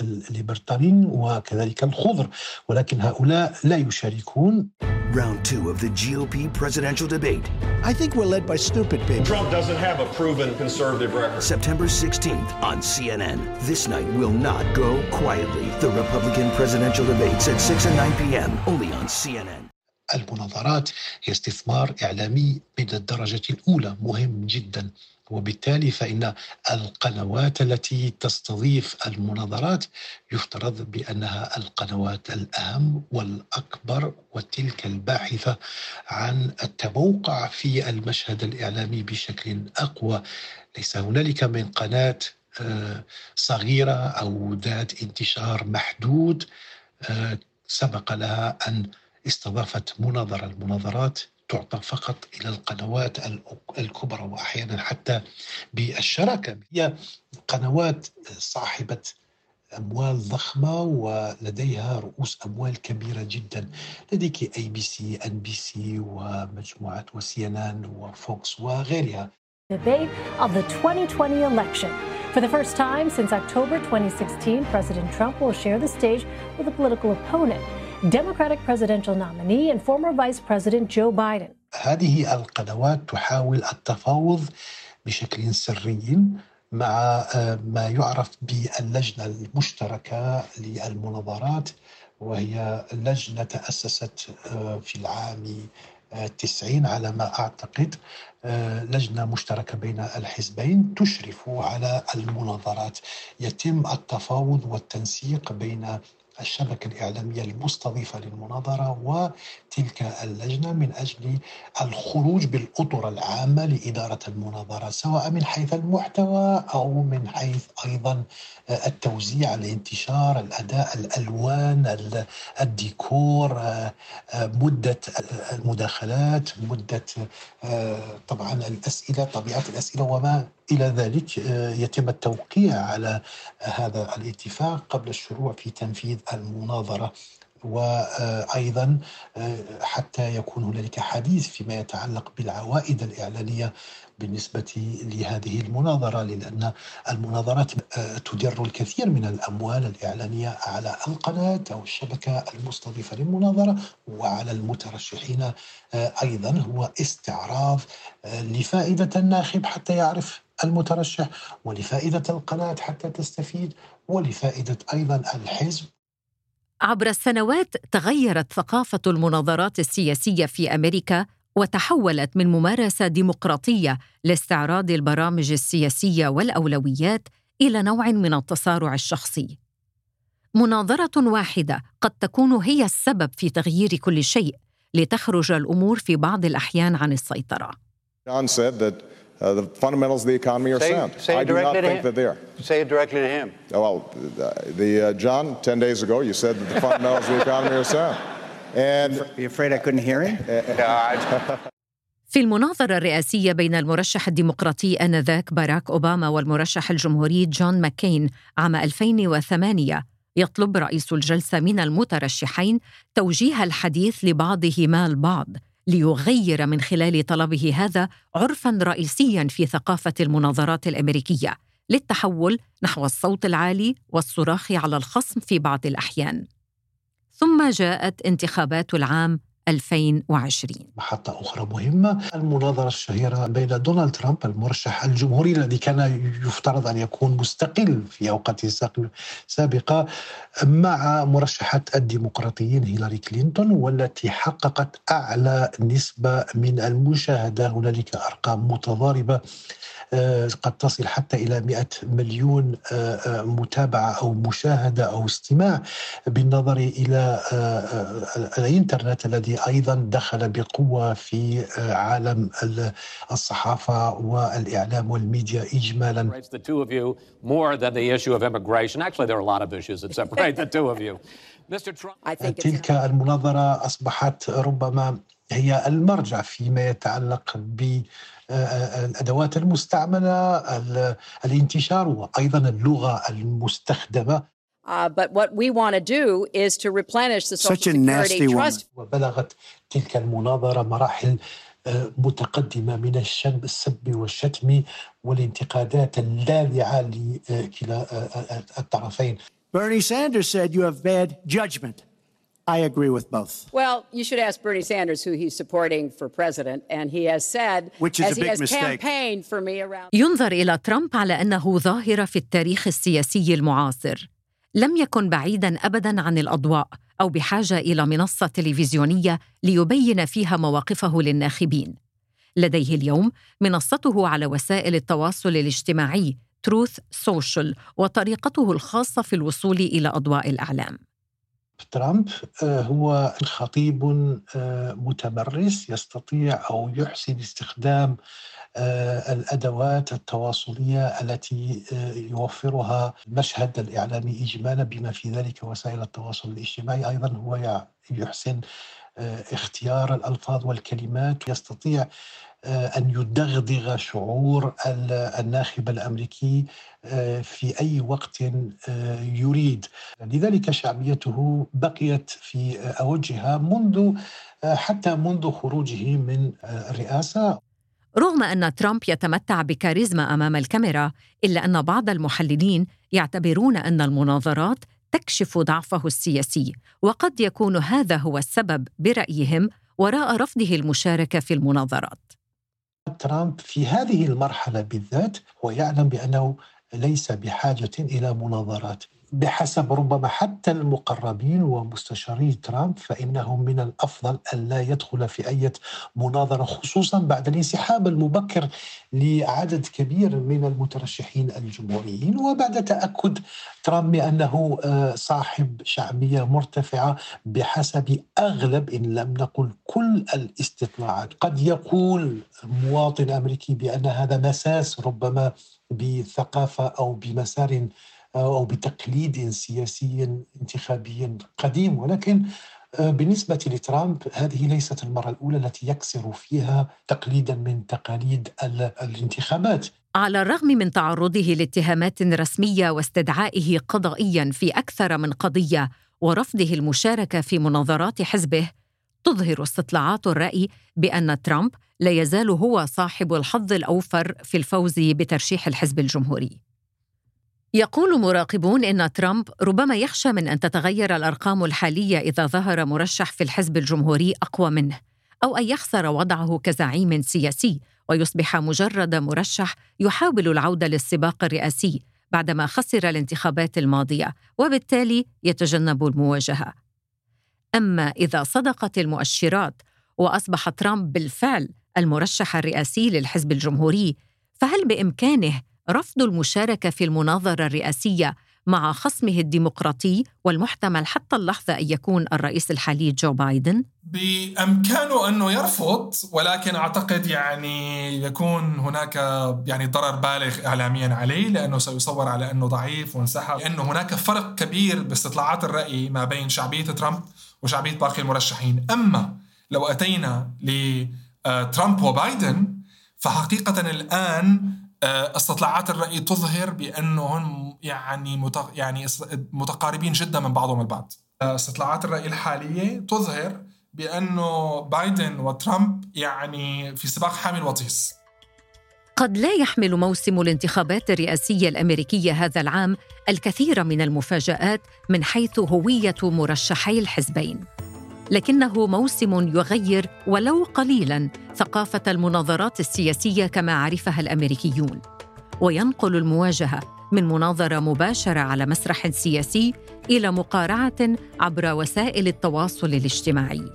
الليبرتاريين 0.01 1.05
وكذلك 1.05 1.83
الخضر 1.83 2.27
ولكن 2.69 3.01
هؤلاء 3.01 3.53
لا 3.63 3.77
يشاركون 3.77 4.69
Round 5.13 5.43
two 5.43 5.69
of 5.69 5.81
the 5.81 5.89
GOP 5.89 6.53
presidential 6.53 7.05
debate. 7.05 7.45
I 7.83 7.91
think 7.91 8.15
we're 8.15 8.23
led 8.23 8.45
by 8.45 8.55
stupid 8.55 9.01
people. 9.01 9.25
Trump 9.25 9.51
doesn't 9.51 9.75
have 9.75 9.99
a 9.99 10.05
proven 10.13 10.55
conservative 10.55 11.13
record. 11.13 11.43
September 11.43 11.83
16th 11.83 12.53
on 12.63 12.77
CNN. 12.77 13.37
This 13.67 13.89
night 13.89 14.07
will 14.13 14.29
not 14.29 14.63
go 14.73 15.03
quietly. 15.11 15.67
The 15.81 15.89
Republican 15.89 16.49
presidential 16.51 17.05
debates 17.05 17.49
at 17.49 17.59
6 17.59 17.87
and 17.87 17.97
9 17.97 18.13
p.m. 18.21 18.57
only 18.67 18.87
on 18.93 19.07
CNN. 19.07 19.71
المناظرات 20.15 20.89
هي 21.23 21.31
استثمار 21.33 21.95
إعلامي 22.03 22.61
من 22.79 22.87
الدرجة 22.93 23.41
الأولى 23.49 23.97
مهم 24.01 24.45
جدا. 24.45 24.89
وبالتالي 25.31 25.91
فإن 25.91 26.33
القنوات 26.71 27.61
التي 27.61 28.13
تستضيف 28.19 29.07
المناظرات 29.07 29.85
يفترض 30.31 30.81
بأنها 30.91 31.57
القنوات 31.57 32.29
الأهم 32.29 33.03
والأكبر 33.11 34.13
وتلك 34.33 34.85
الباحثة 34.85 35.57
عن 36.07 36.51
التبوقع 36.63 37.47
في 37.47 37.89
المشهد 37.89 38.43
الإعلامي 38.43 39.03
بشكل 39.03 39.59
أقوى. 39.77 40.23
ليس 40.77 40.97
هنالك 40.97 41.43
من 41.43 41.65
قناة 41.67 42.19
صغيرة 43.35 43.91
أو 43.91 44.53
ذات 44.53 45.03
انتشار 45.03 45.63
محدود 45.67 46.43
سبق 47.67 48.13
لها 48.13 48.57
أن 48.67 48.91
استضافت 49.27 50.01
مناظرة 50.01 50.45
المناظرات 50.45 51.19
تعطى 51.49 51.79
فقط 51.81 52.27
إلى 52.35 52.49
القنوات 52.49 53.17
الكبرى 53.77 54.23
وأحيانا 54.23 54.77
حتى 54.77 55.21
بالشراكة 55.73 56.57
هي 56.73 56.93
قنوات 57.47 58.07
صاحبة 58.37 59.01
أموال 59.77 60.29
ضخمة 60.29 60.81
ولديها 60.81 61.99
رؤوس 61.99 62.39
أموال 62.45 62.81
كبيرة 62.81 63.23
جدا 63.23 63.69
لديك 64.11 64.57
أي 64.57 64.69
بي 64.69 64.81
سي 64.81 65.19
أن 65.25 65.39
بي 65.39 65.51
سي 65.51 65.99
ومجموعة 65.99 67.05
و 67.13 67.47
CNN 67.47 67.85
وفوكس 67.85 68.59
وغيرها 68.59 69.29
Debate 69.71 70.09
of 70.37 70.53
the 70.53 70.63
2020 70.63 71.43
election. 71.43 71.89
For 72.33 72.41
the 72.41 72.49
first 72.49 72.75
time 72.75 73.09
since 73.09 73.31
October 73.31 73.77
2016, 73.77 74.65
President 74.65 75.09
Trump 75.13 75.39
will 75.39 75.53
share 75.53 75.79
the 75.79 75.87
stage 75.87 76.25
with 76.57 76.67
a 76.67 76.71
political 76.71 77.13
opponent. 77.13 77.63
Democratic 78.09 78.59
presidential 78.65 79.13
nominee 79.15 79.69
and 79.69 79.79
former 79.79 80.11
Vice 80.11 80.39
President 80.39 80.89
Joe 80.89 81.11
Biden. 81.11 81.55
هذه 81.81 82.33
القنوات 82.35 82.99
تحاول 83.09 83.63
التفاوض 83.63 84.49
بشكل 85.05 85.53
سري 85.55 86.17
مع 86.71 87.25
ما 87.65 87.87
يعرف 87.87 88.29
باللجنة 88.41 89.25
المشتركة 89.25 90.43
للمناظرات 90.57 91.69
وهي 92.19 92.85
لجنة 92.93 93.43
تأسست 93.43 94.19
في 94.83 94.95
العام 94.95 95.43
90 96.37 96.85
على 96.85 97.11
ما 97.11 97.39
أعتقد 97.39 97.95
لجنة 98.93 99.25
مشتركة 99.25 99.77
بين 99.77 99.99
الحزبين 99.99 100.93
تشرف 100.95 101.49
على 101.49 102.01
المناظرات 102.15 102.99
يتم 103.39 103.83
التفاوض 103.93 104.65
والتنسيق 104.65 105.51
بين 105.51 105.99
الشبكة 106.39 106.87
الإعلامية 106.87 107.41
المستضيفة 107.41 108.19
للمناظرة 108.19 108.99
وتلك 109.03 110.01
اللجنة 110.23 110.73
من 110.73 110.91
أجل 110.95 111.39
الخروج 111.81 112.45
بالأطر 112.45 113.09
العامة 113.09 113.65
لإدارة 113.65 114.19
المناظرة 114.27 114.89
سواء 114.89 115.31
من 115.31 115.43
حيث 115.45 115.73
المحتوى 115.73 116.63
أو 116.73 116.93
من 117.03 117.27
حيث 117.27 117.65
أيضا 117.85 118.23
التوزيع 118.69 119.53
الانتشار 119.53 120.39
الأداء 120.39 120.97
الألوان 120.97 121.97
الديكور 122.61 123.61
مدة 124.35 124.99
المداخلات 125.51 126.49
مدة 126.69 127.05
طبعا 128.27 128.53
الأسئلة 128.53 129.23
طبيعة 129.23 129.63
الأسئلة 129.69 130.03
وما 130.03 130.47
إلى 130.71 130.85
ذلك 130.85 131.37
يتم 131.77 132.09
التوقيع 132.09 132.75
على 132.81 133.21
هذا 133.59 134.15
الاتفاق 134.17 134.85
قبل 134.89 135.09
الشروع 135.09 135.53
في 135.53 135.69
تنفيذ 135.69 136.17
المناظرة. 136.33 137.13
وأيضا 137.63 138.99
حتى 139.81 140.35
يكون 140.35 140.63
هنالك 140.63 140.99
حديث 140.99 141.47
فيما 141.47 141.73
يتعلق 141.73 142.31
بالعوائد 142.37 143.03
الإعلانية 143.03 143.73
بالنسبة 144.19 144.73
لهذه 145.03 145.61
المناظرة 145.61 146.23
لأن 146.23 146.71
المناظرات 147.11 147.71
تدر 148.25 148.63
الكثير 148.63 149.09
من 149.09 149.25
الأموال 149.25 149.85
الإعلانية 149.85 150.57
على 150.61 150.95
القناة 151.07 151.59
أو 151.71 151.83
الشبكة 151.83 152.43
المستضيفة 152.53 153.17
للمناظرة 153.17 153.75
وعلى 154.07 154.51
المترشحين 154.51 155.51
أيضا 156.23 156.63
هو 156.75 156.91
استعراض 157.01 157.79
لفائدة 158.25 159.19
الناخب 159.19 159.65
حتى 159.65 159.95
يعرف 159.95 160.41
المترشح 160.63 161.29
ولفائدة 161.65 162.23
القناة 162.29 162.75
حتى 162.79 163.09
تستفيد 163.09 163.73
ولفائدة 164.07 164.77
أيضا 164.93 165.21
الحزب. 165.35 165.85
عبر 166.81 167.07
السنوات 167.07 167.75
تغيرت 167.91 168.53
ثقافة 168.53 168.99
المناظرات 169.07 169.79
السياسية 169.79 170.45
في 170.45 170.75
أمريكا 170.75 171.25
وتحولت 171.55 172.37
من 172.37 172.47
ممارسة 172.47 173.07
ديمقراطية 173.07 173.97
لاستعراض 174.23 174.91
البرامج 174.91 175.51
السياسية 175.51 176.27
والأولويات 176.27 177.27
إلى 177.61 177.83
نوع 177.83 178.07
من 178.07 178.33
التصارع 178.33 178.93
الشخصي. 178.93 179.57
مناظرة 180.55 181.11
واحدة 181.17 181.81
قد 182.01 182.11
تكون 182.11 182.51
هي 182.51 182.85
السبب 182.85 183.29
في 183.37 183.49
تغيير 183.49 183.95
كل 183.95 184.23
شيء 184.23 184.55
لتخرج 184.93 185.51
الأمور 185.51 185.99
في 185.99 186.15
بعض 186.15 186.45
الأحيان 186.45 186.95
عن 186.95 187.11
السيطرة. 187.11 187.71
John 188.29 188.47
said 188.47 188.79
that 188.79 189.03
uh, 189.41 189.53
the 189.59 189.63
fundamentals 189.83 190.21
of 190.23 190.27
the 190.27 190.35
economy 190.43 190.71
are 190.71 190.79
Say, 190.79 190.91
sound. 190.91 191.11
say 191.27 191.35
I 191.35 191.41
it 191.41 191.45
do 191.47 191.53
not 191.53 191.73
directly 191.73 191.81
to 191.81 191.87
think 191.87 191.97
him. 191.99 192.03
that 192.07 192.15
they 192.15 192.25
are. 192.31 192.37
Say 192.69 192.81
it 192.83 192.87
directly 192.93 193.19
to 193.25 193.27
him. 193.37 193.47
Well, 193.71 193.97
the, 194.37 194.49
the 194.81 194.91
uh, 195.09 195.13
John, 195.13 195.45
10 195.61 195.79
days 195.79 196.03
ago, 196.03 196.21
you 196.21 196.33
said 196.33 196.55
that 196.59 196.69
the 196.73 196.81
fundamentals 196.81 197.27
of 197.29 197.35
the 197.35 197.41
economy 197.41 197.75
are 197.75 197.83
sound. 197.83 198.17
And 198.75 199.13
you 199.37 199.47
afraid 199.47 199.73
I 199.73 199.79
couldn't 199.79 200.03
hear 200.09 200.21
him? 200.21 200.37
في 202.31 202.39
المناظرة 202.39 202.97
الرئاسية 202.97 203.51
بين 203.51 203.75
المرشح 203.75 204.27
الديمقراطي 204.27 204.95
آنذاك 204.95 205.53
باراك 205.53 205.89
أوباما 205.89 206.27
والمرشح 206.27 206.91
الجمهوري 206.91 207.45
جون 207.45 207.81
ماكين 207.81 208.29
عام 208.57 208.75
2008 208.75 210.03
يطلب 210.35 210.77
رئيس 210.77 211.13
الجلسة 211.13 211.59
من 211.59 211.79
المترشحين 211.79 212.79
توجيه 213.15 213.63
الحديث 213.63 214.23
لبعضهما 214.23 215.05
البعض 215.05 215.47
ليغير 215.87 216.65
من 216.65 216.81
خلال 216.81 217.25
طلبه 217.25 217.73
هذا 217.75 218.09
عرفا 218.35 218.79
رئيسيا 218.81 219.47
في 219.49 219.65
ثقافة 219.65 220.13
المناظرات 220.19 220.87
الأمريكية. 220.87 221.57
للتحول 221.89 222.57
نحو 222.83 223.05
الصوت 223.05 223.45
العالي 223.45 223.95
والصراخ 224.09 224.71
على 224.71 224.97
الخصم 224.97 225.39
في 225.39 225.59
بعض 225.59 225.85
الأحيان. 225.85 226.45
ثم 227.31 227.69
جاءت 227.69 228.21
انتخابات 228.21 228.93
العام 228.93 229.39
2020 229.67 230.73
محطة 230.97 231.41
أخرى 231.41 231.67
مهمة 231.71 232.21
المناظرة 232.35 232.87
الشهيرة 232.87 233.47
بين 233.47 233.67
دونالد 233.67 234.11
ترامب 234.11 234.37
المرشح 234.45 235.03
الجمهوري 235.03 235.51
الذي 235.51 235.77
كان 235.77 235.99
يفترض 236.45 236.87
أن 236.87 236.97
يكون 236.97 237.37
مستقل 237.37 238.03
في 238.09 238.29
أوقات 238.29 238.65
سابقة 239.47 240.05
مع 240.63 241.25
مرشحة 241.25 241.81
الديمقراطيين 241.95 242.83
هيلاري 242.83 243.17
كلينتون 243.17 243.71
والتي 243.71 244.29
حققت 244.29 245.01
أعلى 245.11 245.71
نسبة 245.79 246.45
من 246.55 246.79
المشاهدة. 246.79 247.67
هنالك 247.67 248.15
أرقام 248.15 248.67
متضاربة 248.71 249.41
قد 250.63 250.77
تصل 250.79 251.07
حتى 251.07 251.37
إلى 251.37 251.61
100 251.61 251.87
مليون 252.03 252.77
متابعة 253.27 254.11
أو 254.11 254.33
مشاهدة 254.33 255.03
أو 255.03 255.25
استماع 255.25 255.81
بالنظر 256.27 256.77
إلى 256.77 257.39
الإنترنت 258.57 259.25
الذي 259.25 259.57
أيضا 259.67 259.95
دخل 259.95 260.49
بقوة 260.49 261.13
في 261.13 261.65
عالم 261.77 262.49
الصحافة 263.31 264.13
والإعلام 264.13 265.11
والميديا 265.11 265.63
إجمالا. 265.73 266.21
تلك 272.61 272.91
المناظرة 272.91 273.85
أصبحت 273.85 274.49
ربما 274.49 275.19
هي 275.51 275.83
المرجع 275.87 276.41
فيما 276.41 276.89
يتعلق 276.89 277.53
ب 277.57 278.01
الأدوات 279.05 279.57
المستعملة 279.57 280.57
الانتشار 281.45 282.07
وأيضا 282.07 282.69
اللغة 282.69 283.21
المستخدمة 283.29 284.51
Uh, 284.83 285.07
but 285.07 285.31
what 285.31 285.53
we 285.53 285.69
want 285.69 285.93
to 285.93 286.01
do 286.01 286.47
is 286.53 286.75
to 286.75 286.89
replenish 286.91 287.49
the 287.49 287.57
social 287.57 287.93
security 287.93 288.47
trust. 288.47 288.85
وبلغت 288.95 289.55
تلك 289.89 290.17
المناظرة 290.17 290.81
مراحل 290.81 291.37
متقدمة 292.17 292.95
من 292.95 293.15
الشب 293.15 293.63
السب 293.63 294.15
والشتم 294.15 294.83
والانتقادات 295.23 296.19
اللاذعة 296.19 297.01
لكلا 297.49 298.05
الطرفين. 298.77 299.37
Bernie 299.73 300.01
Sanders 300.01 300.49
said 300.49 300.73
you 300.73 300.81
have 300.81 301.01
bad 301.03 301.37
judgment. 301.45 302.03
I 302.67 302.77
agree 302.89 303.09
with 303.09 303.29
both. 303.31 303.53
Well, 303.73 304.05
you 304.11 304.23
should 304.23 304.39
ask 304.39 304.61
Bernie 304.61 304.81
Sanders 304.93 305.23
who 305.23 305.31
he's 305.31 305.55
supporting 305.55 306.11
for 306.11 306.29
president, 306.29 306.83
and 306.89 307.09
he 307.11 307.23
has 307.25 307.43
said, 307.45 307.91
Which 307.99 308.19
is 308.19 308.25
as 308.27 308.31
a 308.31 308.35
he 308.35 308.41
big 308.41 308.49
has 308.49 308.59
mistake. 308.59 308.99
campaigned 309.01 309.45
for 309.45 309.61
me 309.61 309.81
around. 309.81 310.09
ينظر 310.13 310.51
إلى 310.51 310.77
ترامب 310.77 311.15
على 311.15 311.41
أنه 311.41 311.79
ظاهره 311.79 312.25
في 312.25 312.35
التاريخ 312.35 312.87
السياسي 312.87 313.53
المعاصر 313.53 314.29
لم 314.75 314.97
يكن 314.97 315.29
بعيدا 315.29 315.75
ابدا 315.75 316.21
عن 316.21 316.37
الأضواء 316.37 316.87
أو 317.21 317.29
بحاجة 317.29 317.77
إلى 317.77 318.05
منصة 318.05 318.47
تلفزيونية 318.47 319.39
ليبين 319.63 320.25
فيها 320.25 320.57
مواقفه 320.57 321.21
للناخبين 321.21 321.95
لديه 322.57 322.95
اليوم 322.95 323.31
منصته 323.61 324.27
على 324.27 324.45
وسائل 324.45 324.95
التواصل 324.95 325.49
الاجتماعي 325.49 326.37
تروث 326.63 326.97
سوشيال 327.11 327.75
وطريقته 327.97 328.71
الخاصة 328.71 329.21
في 329.21 329.35
الوصول 329.35 329.77
إلى 329.77 330.07
أضواء 330.09 330.49
الإعلام 330.49 330.97
ترامب 331.91 332.29
هو 332.63 333.33
خطيب 333.43 334.03
متمرس 334.95 335.89
يستطيع 335.89 336.69
أو 336.69 336.91
يحسن 336.95 337.39
استخدام 337.39 338.17
الأدوات 339.29 340.13
التواصلية 340.13 341.07
التي 341.07 341.83
يوفرها 342.15 343.13
المشهد 343.27 343.79
الإعلامي 343.79 344.43
اجمالا 344.43 344.83
بما 344.83 345.11
في 345.11 345.29
ذلك 345.29 345.63
وسائل 345.63 346.01
التواصل 346.01 346.51
الاجتماعي. 346.51 347.09
أيضا 347.09 347.27
هو 347.27 347.85
يحسن 348.11 348.61
اختيار 349.51 350.15
الألفاظ 350.15 350.65
والكلمات 350.65 351.47
يستطيع 351.47 352.07
أن 352.65 353.09
يدغدغ 353.09 353.95
شعور 353.95 354.73
الناخب 355.39 355.89
الأمريكي 355.89 356.65
في 357.43 357.79
أي 357.81 358.01
وقت 358.01 358.41
يريد. 359.33 359.85
لذلك 360.21 360.71
شعبيته 360.71 361.67
بقيت 361.73 362.29
في 362.29 362.77
اوجها 362.79 363.57
منذ 363.57 364.13
حتى 364.65 365.15
منذ 365.15 365.51
خروجه 365.51 366.17
من 366.17 366.51
الرئاسة. 366.63 367.59
رغم 368.17 368.43
أن 368.43 368.75
ترامب 368.75 369.01
يتمتع 369.07 369.61
بكاريزما 369.61 370.33
أمام 370.33 370.55
الكاميرا 370.55 371.11
إلا 371.43 371.65
أن 371.65 371.81
بعض 371.81 372.09
المحللين 372.09 372.87
يعتبرون 373.11 373.77
أن 373.77 374.01
المناظرات 374.01 374.77
تكشف 375.11 375.57
ضعفه 375.57 376.01
السياسي 376.05 376.73
وقد 377.01 377.39
يكون 377.39 377.77
هذا 377.77 378.17
هو 378.17 378.37
السبب 378.37 378.87
برأيهم 378.99 379.69
وراء 379.97 380.35
رفضه 380.35 380.75
المشاركة 380.75 381.39
في 381.39 381.53
المناظرات. 381.53 382.33
ترامب 383.19 383.61
في 383.61 383.87
هذه 383.87 384.25
المرحلة 384.25 384.81
بالذات 384.81 385.37
هو 385.65 385.71
يعلم 385.71 386.09
بأنه 386.09 386.57
ليس 386.93 387.31
بحاجة 387.31 387.91
إلى 387.99 388.33
مناظرات. 388.33 389.03
بحسب 389.31 389.93
ربما 389.93 390.27
حتى 390.27 390.71
المقربين 390.71 391.63
ومستشاري 391.63 392.53
ترامب 392.53 392.99
فإنه 392.99 393.55
من 393.55 393.79
الأفضل 393.79 394.39
أن 394.53 394.69
لا 394.69 394.81
يدخل 394.81 395.27
في 395.29 395.47
أي 395.47 395.71
مناظرة 396.15 396.63
خصوصا 396.63 397.19
بعد 397.19 397.47
الانسحاب 397.47 398.07
المبكر 398.07 398.69
لعدد 399.13 399.85
كبير 399.85 400.35
من 400.35 400.65
المترشحين 400.65 401.51
الجمهوريين. 401.51 402.37
وبعد 402.37 402.85
تأكد 402.85 403.39
ترامب 403.83 404.11
بأنه 404.11 404.77
صاحب 405.15 405.81
شعبية 405.83 406.43
مرتفعة 406.43 407.15
بحسب 407.45 408.19
أغلب 408.37 408.89
إن 408.89 409.15
لم 409.15 409.33
نقل 409.33 409.71
كل 409.83 410.25
الاستطلاعات. 410.33 411.33
قد 411.33 411.59
يقول 411.59 412.39
مواطن 412.63 413.29
أمريكي 413.29 413.73
بأن 413.73 414.05
هذا 414.05 414.37
مساس 414.37 414.99
ربما 414.99 415.51
بثقافة 415.91 416.87
أو 416.87 417.13
بمسار 417.13 417.87
أو 418.35 418.65
بتقليد 418.65 419.49
سياسي 419.49 420.37
انتخابي 420.61 421.37
قديم. 421.57 421.99
ولكن 421.99 422.45
بالنسبة 422.99 423.59
لترامب 423.67 424.23
هذه 424.33 424.67
ليست 424.67 425.03
المرة 425.03 425.29
الأولى 425.29 425.57
التي 425.57 425.87
يكسر 425.87 426.31
فيها 426.31 426.89
تقليدا 427.07 427.55
من 427.55 427.87
تقاليد 427.87 428.49
الانتخابات. 429.01 429.87
على 430.15 430.41
الرغم 430.41 430.67
من 430.67 430.91
تعرضه 430.91 431.53
لاتهامات 431.53 432.21
رسمية 432.21 432.89
واستدعائه 432.89 433.77
قضائيا 433.77 434.49
في 434.53 434.69
أكثر 434.69 435.17
من 435.17 435.31
قضية 435.31 435.89
ورفضه 436.21 436.73
المشاركة 436.73 437.41
في 437.41 437.59
مناظرات 437.59 438.21
حزبه 438.21 438.69
تظهر 439.23 439.63
استطلاعات 439.63 440.27
الرأي 440.27 440.67
بأن 440.95 441.41
ترامب 441.41 441.71
لا 441.99 442.11
يزال 442.11 442.49
هو 442.49 442.85
صاحب 442.85 443.33
الحظ 443.33 443.73
الأوفر 443.73 444.33
في 444.43 444.57
الفوز 444.57 444.99
بترشيح 444.99 445.67
الحزب 445.67 445.99
الجمهوري. 445.99 446.70
يقول 447.73 448.19
مراقبون 448.19 448.83
إن 448.83 449.13
ترامب 449.13 449.49
ربما 449.61 449.95
يخشى 449.95 450.31
من 450.31 450.47
أن 450.47 450.59
تتغير 450.59 451.15
الأرقام 451.15 451.63
الحالية 451.63 452.17
إذا 452.17 452.47
ظهر 452.47 452.85
مرشح 452.85 453.31
في 453.31 453.43
الحزب 453.43 453.77
الجمهوري 453.77 454.33
أقوى 454.41 454.69
منه 454.69 454.99
أو 455.43 455.57
أن 455.57 455.63
يخسر 455.63 456.05
وضعه 456.05 456.59
كزعيم 456.63 457.21
سياسي 457.21 457.79
ويصبح 458.09 458.55
مجرد 458.55 459.15
مرشح 459.15 459.75
يحاول 459.99 460.47
العودة 460.47 460.87
للسباق 460.87 461.43
الرئاسي 461.43 462.01
بعدما 462.31 462.65
خسر 462.65 463.09
الانتخابات 463.09 463.77
الماضية 463.77 464.33
وبالتالي 464.57 465.25
يتجنب 465.43 466.05
المواجهة. 466.05 466.73
أما 467.75 468.07
إذا 468.07 468.43
صدقت 468.43 468.97
المؤشرات 468.97 469.81
وأصبح 470.17 470.69
ترامب 470.69 471.13
بالفعل 471.13 471.69
المرشح 471.97 472.55
الرئاسي 472.55 473.09
للحزب 473.09 473.51
الجمهوري 473.51 474.15
فهل 474.53 474.87
بإمكانه 474.87 475.61
رفض 475.89 476.21
المشاركة 476.21 476.89
في 476.89 477.03
المناظرة 477.03 477.65
الرئاسية 477.65 478.35
مع 478.67 478.91
خصمه 478.91 479.39
الديمقراطي 479.39 480.23
والمحتمل 480.43 481.07
حتى 481.07 481.35
اللحظة 481.35 481.73
أن 481.73 481.91
يكون 481.91 482.25
الرئيس 482.33 482.71
الحالي 482.71 483.11
جو 483.11 483.33
بايدن؟ 483.33 483.83
بأمكانه 484.03 485.27
أنه 485.27 485.51
يرفض 485.51 486.13
ولكن 486.31 486.75
أعتقد 486.75 487.25
يعني 487.25 488.17
يكون 488.23 488.79
هناك 488.79 489.15
يعني 489.67 489.85
ضرر 489.85 490.15
بالغ 490.15 490.65
اعلاميا 490.65 491.15
عليه 491.15 491.47
لأنه 491.47 491.77
سيصور 491.77 492.27
على 492.27 492.51
أنه 492.51 492.67
ضعيف 492.67 493.15
وانسحب 493.15 493.59
لأنه 493.59 493.83
هناك 493.83 494.15
فرق 494.15 494.55
كبير 494.55 495.03
باستطلاعات 495.03 495.63
الرأي 495.63 496.09
ما 496.09 496.25
بين 496.25 496.49
شعبية 496.49 496.85
ترامب 496.85 497.23
وشعبية 497.63 497.97
باقي 497.97 498.21
المرشحين، 498.21 498.85
أما 498.91 499.37
لو 499.71 499.85
أتينا 499.85 500.51
لترامب 500.61 502.01
وبايدن 502.01 502.81
فحقيقة 503.17 503.89
الآن 503.89 504.80
استطلاعات 505.03 505.89
الرأي 505.89 506.19
تظهر 506.19 506.69
بأنهم 506.69 507.77
يعني 507.83 508.51
يعني 508.75 509.05
متقاربين 509.53 510.11
جدا 510.11 510.39
من 510.39 510.53
بعضهم 510.53 510.81
البعض. 510.81 511.13
استطلاعات 511.41 512.05
الرأي 512.05 512.27
الحالية 512.27 512.99
تظهر 512.99 513.63
بأنه 513.93 514.79
بايدن 514.79 515.39
وترامب 515.39 516.05
يعني 516.15 516.95
في 516.95 517.07
سباق 517.07 517.33
حامي 517.33 517.57
الوطيس. 517.57 518.13
قد 519.15 519.37
لا 519.37 519.53
يحمل 519.53 519.95
موسم 519.95 520.41
الانتخابات 520.41 521.09
الرئاسية 521.09 521.69
الأمريكية 521.69 522.31
هذا 522.31 522.61
العام 522.61 522.97
الكثير 523.29 523.83
من 523.83 524.01
المفاجآت 524.01 524.81
من 525.09 525.23
حيث 525.23 525.59
هوية 525.59 526.15
مرشحي 526.23 526.99
الحزبين. 526.99 527.65
لكنه 528.31 528.87
موسم 528.87 529.47
يغير 529.47 530.05
ولو 530.27 530.63
قليلا 530.63 531.29
ثقافة 531.55 532.01
المناظرات 532.07 532.79
السياسية 532.79 533.47
كما 533.47 533.73
عرفها 533.73 534.19
الأمريكيون. 534.19 535.01
وينقل 535.61 536.15
المواجهة 536.15 536.79
من 537.11 537.27
مناظرة 537.27 537.79
مباشرة 537.79 538.39
على 538.39 538.65
مسرح 538.65 539.09
سياسي 539.09 539.73
إلى 540.09 540.31
مقارعة 540.31 541.15
عبر 541.39 541.73
وسائل 541.73 542.27
التواصل 542.27 542.87
الاجتماعي. 542.87 543.65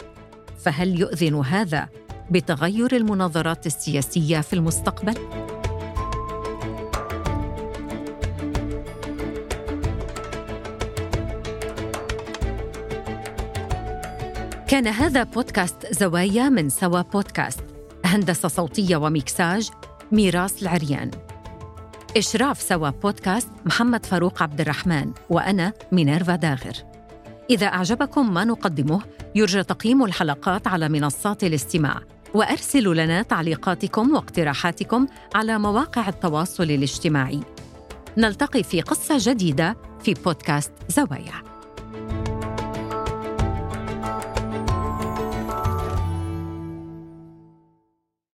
فهل 0.65 1.01
يؤذن 1.01 1.35
هذا 1.35 1.89
بتغير 2.31 2.97
المناظرات 2.97 3.67
السياسية 3.67 4.41
في 4.41 4.53
المستقبل؟ 4.53 5.15
كان 14.69 14.87
هذا 14.87 15.23
بودكاست 15.23 15.87
زوايا 16.01 16.49
من 16.49 16.69
سوا 16.69 17.01
بودكاست. 17.01 17.65
هندسة 18.05 18.49
صوتية 18.49 18.97
وميكساج 18.97 19.71
ميراس 20.13 20.63
العريان. 20.63 21.11
إشراف 22.17 22.63
سوا 22.63 22.91
بودكاست 22.91 23.49
محمد 23.67 24.07
فاروق 24.07 24.43
عبد 24.43 24.61
الرحمن 24.61 25.13
وأنا 25.31 25.73
مينيرفا 25.93 26.37
داغر. 26.37 26.73
إذا 27.51 27.67
أعجبكم 27.67 28.35
ما 28.35 28.45
نقدمه 28.45 29.03
يرجى 29.35 29.63
تقييم 29.63 30.05
الحلقات 30.05 30.67
على 30.67 30.89
منصات 30.89 31.45
الاستماع. 31.45 32.01
وأرسلوا 32.35 32.95
لنا 32.95 33.23
تعليقاتكم 33.23 34.15
واقتراحاتكم 34.15 35.07
على 35.35 35.59
مواقع 35.59 36.09
التواصل 36.09 36.65
الاجتماعي. 36.65 37.41
نلتقي 38.19 38.63
في 38.63 38.81
قصة 38.81 39.17
جديدة 39.21 39.77
في 40.03 40.15
بودكاست 40.15 40.73
زوايا. 40.89 41.56